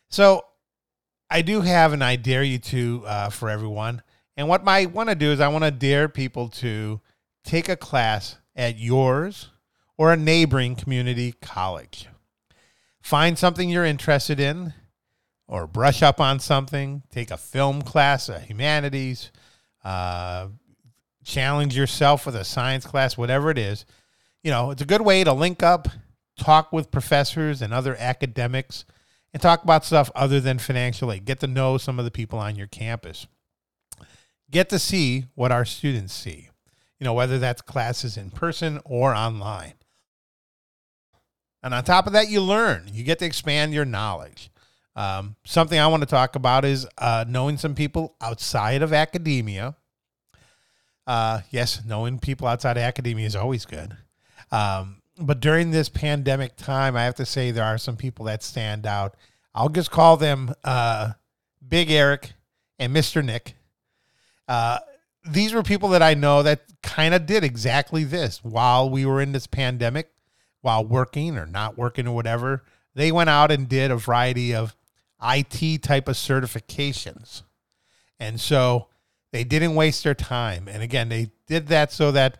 So 0.10 0.44
I 1.30 1.42
do 1.42 1.62
have 1.62 1.94
an 1.94 2.02
I 2.02 2.18
dare 2.18 2.44
you 2.44 2.58
to 2.58 3.04
uh, 3.06 3.30
for 3.30 3.50
everyone. 3.50 4.02
And 4.36 4.50
what 4.50 4.68
I 4.68 4.88
want 4.88 5.08
to 5.08 5.16
do 5.16 5.32
is 5.32 5.40
I 5.40 5.48
want 5.48 5.64
to 5.64 5.72
dare 5.72 6.10
people 6.10 6.50
to 6.50 7.00
take 7.46 7.70
a 7.70 7.78
class 7.78 8.40
at 8.58 8.78
yours 8.78 9.52
or 9.98 10.12
a 10.12 10.18
neighboring 10.18 10.76
community 10.76 11.34
college. 11.42 12.10
Find 13.02 13.40
something 13.40 13.70
you're 13.70 13.86
interested 13.86 14.38
in 14.38 14.74
or 15.48 15.66
brush 15.66 16.04
up 16.04 16.20
on 16.20 16.42
something. 16.42 17.04
Take 17.10 17.32
a 17.32 17.38
film 17.38 17.84
class, 17.84 18.28
a 18.28 18.42
humanities, 18.42 19.32
uh, 19.86 20.48
challenge 21.26 21.76
yourself 21.76 22.26
with 22.26 22.36
a 22.36 22.46
science 22.46 22.86
class, 22.86 23.18
whatever 23.18 23.50
it 23.50 23.58
is. 23.58 23.86
You 24.44 24.52
know, 24.52 24.72
it's 24.72 24.82
a 24.82 24.86
good 24.86 25.02
way 25.02 25.24
to 25.24 25.34
link 25.34 25.64
up, 25.64 25.88
talk 26.38 26.72
with 26.72 26.92
professors 26.92 27.62
and 27.62 27.74
other 27.74 27.96
academics, 28.00 28.86
and 29.34 29.42
talk 29.42 29.64
about 29.64 29.84
stuff 29.84 30.10
other 30.16 30.40
than 30.40 30.60
financial 30.60 31.12
aid. 31.12 31.26
Get 31.26 31.40
to 31.42 31.48
know 31.48 31.78
some 31.78 32.00
of 32.00 32.06
the 32.06 32.12
people 32.12 32.40
on 32.40 32.56
your 32.56 32.68
campus. 32.68 33.28
Get 34.50 34.70
to 34.70 34.80
see 34.80 35.26
what 35.34 35.52
our 35.52 35.66
students 35.66 36.14
see, 36.14 36.50
you 37.00 37.04
know, 37.04 37.14
whether 37.14 37.40
that's 37.40 37.62
classes 37.62 38.16
in 38.16 38.30
person 38.30 38.80
or 38.86 39.14
online. 39.16 39.74
And 41.64 41.74
on 41.74 41.84
top 41.84 42.06
of 42.06 42.14
that, 42.14 42.30
you 42.30 42.42
learn. 42.42 42.92
You 42.94 43.04
get 43.04 43.18
to 43.20 43.26
expand 43.26 43.74
your 43.74 43.86
knowledge. 43.86 44.52
Um, 44.96 45.36
something 45.44 45.80
I 45.80 45.88
want 45.88 46.04
to 46.04 46.08
talk 46.08 46.36
about 46.36 46.64
is 46.64 46.88
uh, 47.00 47.26
knowing 47.28 47.58
some 47.58 47.74
people 47.74 48.16
outside 48.22 48.84
of 48.84 48.94
academia. 48.94 49.76
Uh, 51.08 51.42
yes, 51.52 51.82
knowing 51.86 52.20
people 52.20 52.48
outside 52.48 52.78
of 52.78 52.84
academia 52.84 53.26
is 53.26 53.36
always 53.36 53.66
good. 53.66 53.96
Um, 54.52 55.02
but 55.20 55.40
during 55.40 55.72
this 55.72 55.90
pandemic 55.90 56.56
time, 56.56 56.96
I 56.96 57.04
have 57.04 57.16
to 57.16 57.26
say 57.26 57.52
there 57.52 57.64
are 57.64 57.78
some 57.78 57.96
people 57.96 58.26
that 58.26 58.44
stand 58.44 58.86
out. 58.86 59.16
I'll 59.54 59.70
just 59.70 59.92
call 59.92 60.18
them 60.18 60.54
uh, 60.64 61.14
Big 61.66 61.90
Eric 61.90 62.34
and 62.80 62.94
Mr. 62.94 63.24
Nick. 63.24 63.56
Uh, 64.48 64.80
these 65.26 65.54
were 65.54 65.64
people 65.64 65.90
that 65.90 66.04
I 66.04 66.14
know 66.14 66.44
that 66.44 66.62
kind 66.84 67.14
of 67.14 67.26
did 67.26 67.44
exactly 67.44 68.04
this 68.04 68.44
while 68.44 68.90
we 68.90 69.06
were 69.06 69.22
in 69.22 69.32
this 69.32 69.48
pandemic, 69.48 70.12
while 70.62 70.86
working 70.86 71.38
or 71.38 71.46
not 71.46 71.78
working 71.78 72.08
or 72.08 72.16
whatever. 72.16 72.64
They 72.94 73.12
went 73.12 73.30
out 73.30 73.52
and 73.52 73.68
did 73.68 73.92
a 73.92 73.98
variety 73.98 74.54
of 74.54 74.76
IT 75.24 75.82
type 75.82 76.08
of 76.08 76.16
certifications. 76.16 77.44
And 78.20 78.40
so 78.40 78.88
they 79.36 79.44
didn't 79.44 79.76
waste 79.76 80.06
their 80.06 80.14
time. 80.14 80.70
And 80.70 80.82
again, 80.82 81.10
they 81.10 81.30
did 81.46 81.68
that 81.68 81.92
so 81.92 82.14
that, 82.14 82.38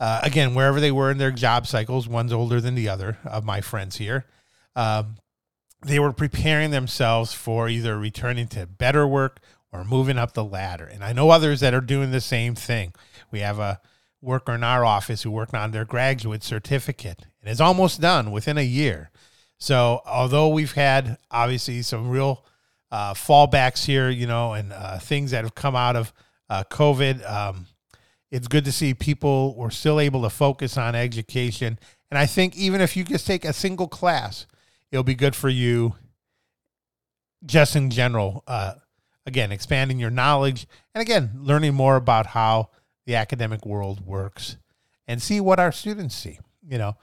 uh, 0.00 0.18
again, 0.24 0.52
wherever 0.52 0.80
they 0.80 0.90
were 0.90 1.12
in 1.12 1.18
their 1.18 1.30
job 1.30 1.64
cycles, 1.64 2.08
one's 2.08 2.32
older 2.32 2.60
than 2.60 2.74
the 2.74 2.88
other 2.88 3.18
of 3.24 3.44
my 3.44 3.60
friends 3.60 3.98
here, 3.98 4.26
um, 4.74 5.14
they 5.86 6.00
were 6.00 6.12
preparing 6.12 6.72
themselves 6.72 7.32
for 7.32 7.68
either 7.68 7.96
returning 7.96 8.48
to 8.48 8.66
better 8.66 9.06
work 9.06 9.38
or 9.70 9.84
moving 9.84 10.18
up 10.18 10.34
the 10.34 10.44
ladder. 10.44 10.86
And 10.86 11.04
I 11.04 11.12
know 11.12 11.30
others 11.30 11.60
that 11.60 11.72
are 11.72 11.80
doing 11.80 12.10
the 12.10 12.20
same 12.20 12.56
thing. 12.56 12.94
We 13.30 13.38
have 13.38 13.60
a 13.60 13.80
worker 14.20 14.54
in 14.54 14.64
our 14.64 14.84
office 14.84 15.22
who 15.22 15.30
worked 15.30 15.54
on 15.54 15.70
their 15.70 15.84
graduate 15.84 16.42
certificate 16.42 17.26
and 17.40 17.48
is 17.48 17.60
almost 17.60 18.00
done 18.00 18.32
within 18.32 18.58
a 18.58 18.62
year. 18.62 19.12
So 19.56 20.02
although 20.04 20.48
we've 20.48 20.72
had 20.72 21.18
obviously 21.30 21.80
some 21.82 22.08
real 22.08 22.44
uh, 22.92 23.14
fallbacks 23.14 23.84
here, 23.84 24.10
you 24.10 24.26
know, 24.26 24.52
and 24.52 24.72
uh, 24.72 24.98
things 24.98 25.30
that 25.30 25.44
have 25.44 25.54
come 25.54 25.74
out 25.74 25.96
of 25.96 26.12
uh, 26.50 26.62
COVID, 26.70 27.28
um, 27.28 27.66
it's 28.30 28.46
good 28.46 28.66
to 28.66 28.72
see 28.72 28.92
people 28.92 29.56
were 29.56 29.70
still 29.70 29.98
able 29.98 30.22
to 30.22 30.30
focus 30.30 30.76
on 30.76 30.94
education. 30.94 31.78
And 32.10 32.18
I 32.18 32.26
think 32.26 32.54
even 32.54 32.82
if 32.82 32.94
you 32.94 33.02
just 33.02 33.26
take 33.26 33.46
a 33.46 33.54
single 33.54 33.88
class, 33.88 34.46
it'll 34.90 35.02
be 35.02 35.14
good 35.14 35.34
for 35.34 35.48
you 35.48 35.94
just 37.46 37.74
in 37.74 37.88
general. 37.88 38.44
Uh, 38.46 38.74
again, 39.24 39.52
expanding 39.52 39.98
your 39.98 40.10
knowledge 40.10 40.66
and 40.94 41.00
again, 41.00 41.30
learning 41.34 41.72
more 41.72 41.96
about 41.96 42.26
how 42.26 42.68
the 43.06 43.14
academic 43.14 43.64
world 43.64 44.06
works 44.06 44.58
and 45.08 45.22
see 45.22 45.40
what 45.40 45.58
our 45.58 45.72
students 45.72 46.14
see, 46.14 46.38
you 46.68 46.76
know 46.76 46.94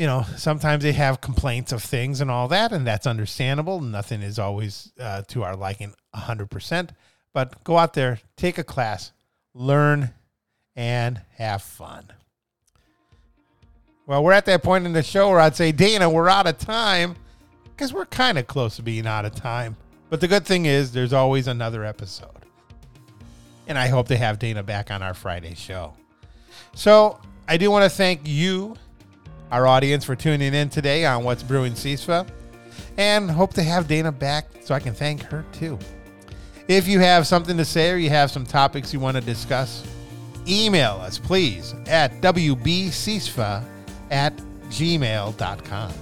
you 0.00 0.06
know, 0.06 0.24
sometimes 0.38 0.82
they 0.82 0.92
have 0.92 1.20
complaints 1.20 1.72
of 1.72 1.82
things 1.82 2.22
and 2.22 2.30
all 2.30 2.48
that, 2.48 2.72
and 2.72 2.86
that's 2.86 3.06
understandable. 3.06 3.82
Nothing 3.82 4.22
is 4.22 4.38
always 4.38 4.94
uh, 4.98 5.20
to 5.28 5.42
our 5.42 5.54
liking 5.54 5.92
100%. 6.16 6.88
But 7.34 7.62
go 7.64 7.76
out 7.76 7.92
there, 7.92 8.18
take 8.34 8.56
a 8.56 8.64
class, 8.64 9.12
learn, 9.52 10.14
and 10.74 11.20
have 11.36 11.60
fun. 11.60 12.04
Well, 14.06 14.24
we're 14.24 14.32
at 14.32 14.46
that 14.46 14.62
point 14.62 14.86
in 14.86 14.94
the 14.94 15.02
show 15.02 15.28
where 15.28 15.38
I'd 15.38 15.54
say, 15.54 15.70
Dana, 15.70 16.08
we're 16.08 16.30
out 16.30 16.46
of 16.46 16.56
time 16.56 17.14
because 17.64 17.92
we're 17.92 18.06
kind 18.06 18.38
of 18.38 18.46
close 18.46 18.76
to 18.76 18.82
being 18.82 19.06
out 19.06 19.26
of 19.26 19.34
time. 19.34 19.76
But 20.08 20.22
the 20.22 20.28
good 20.28 20.46
thing 20.46 20.64
is, 20.64 20.92
there's 20.92 21.12
always 21.12 21.46
another 21.46 21.84
episode. 21.84 22.46
And 23.66 23.76
I 23.76 23.88
hope 23.88 24.08
to 24.08 24.16
have 24.16 24.38
Dana 24.38 24.62
back 24.62 24.90
on 24.90 25.02
our 25.02 25.12
Friday 25.12 25.54
show. 25.54 25.92
So 26.74 27.20
I 27.46 27.58
do 27.58 27.70
want 27.70 27.84
to 27.84 27.94
thank 27.94 28.22
you 28.24 28.76
our 29.50 29.66
audience 29.66 30.04
for 30.04 30.14
tuning 30.14 30.54
in 30.54 30.68
today 30.68 31.04
on 31.04 31.24
What's 31.24 31.42
Brewing 31.42 31.72
CISFA, 31.72 32.28
and 32.96 33.30
hope 33.30 33.54
to 33.54 33.62
have 33.62 33.88
Dana 33.88 34.12
back 34.12 34.46
so 34.62 34.74
I 34.74 34.80
can 34.80 34.94
thank 34.94 35.22
her 35.24 35.44
too. 35.52 35.78
If 36.68 36.86
you 36.86 37.00
have 37.00 37.26
something 37.26 37.56
to 37.56 37.64
say 37.64 37.90
or 37.90 37.96
you 37.96 38.10
have 38.10 38.30
some 38.30 38.46
topics 38.46 38.92
you 38.92 39.00
want 39.00 39.16
to 39.16 39.20
discuss, 39.20 39.84
email 40.46 40.92
us 41.00 41.18
please 41.18 41.74
at 41.86 42.12
wbcisfa 42.20 43.64
at 44.10 44.36
gmail.com. 44.68 45.92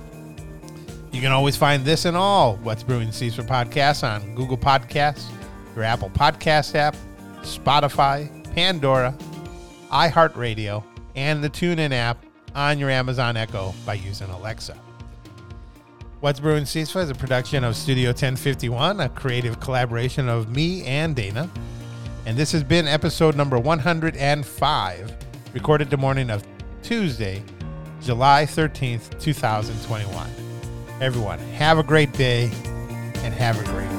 You 1.11 1.23
can 1.23 1.33
always 1.33 1.57
find 1.57 1.85
this 1.85 2.05
and 2.05 2.17
all 2.17 2.57
What's 2.57 2.83
Brewing 2.83 3.09
CISFA 3.09 3.47
podcasts 3.47 4.07
on 4.07 4.35
Google 4.35 4.59
Podcasts, 4.59 5.31
your 5.75 5.85
Apple 5.85 6.11
Podcast 6.11 6.75
app, 6.75 6.95
Spotify, 7.41 8.29
Pandora, 8.55 9.17
iHeartRadio, 9.91 10.85
and 11.17 11.43
the 11.43 11.49
TuneIn 11.49 11.93
app 11.93 12.23
on 12.55 12.79
your 12.79 12.91
Amazon 12.91 13.37
Echo 13.37 13.75
by 13.85 13.95
using 13.95 14.29
Alexa. 14.31 14.77
What's 16.21 16.41
Brewing 16.41 16.65
CISFA 16.65 17.05
is 17.05 17.11
a 17.11 17.15
production 17.15 17.63
of 17.63 17.77
Studio 17.77 18.09
1051, 18.09 19.01
a 19.01 19.09
creative 19.09 19.61
collaboration 19.61 20.29
of 20.29 20.51
me 20.51 20.85
and 20.85 21.15
Dana. 21.15 21.49
And 22.27 22.37
this 22.37 22.51
has 22.53 22.65
been 22.65 22.89
episode 22.89 23.37
number 23.37 23.59
105, 23.59 25.17
recorded 25.55 25.91
the 25.91 25.97
morning 25.97 26.31
of 26.31 26.45
Tuesday, 26.83 27.43
July 28.03 28.45
13th, 28.45 29.19
2021. 29.21 30.29
Everyone, 31.01 31.39
have 31.39 31.79
a 31.79 31.85
great 31.85 32.13
day 32.15 32.51
and 33.23 33.33
have 33.33 33.61
a 33.61 33.65
great 33.65 33.98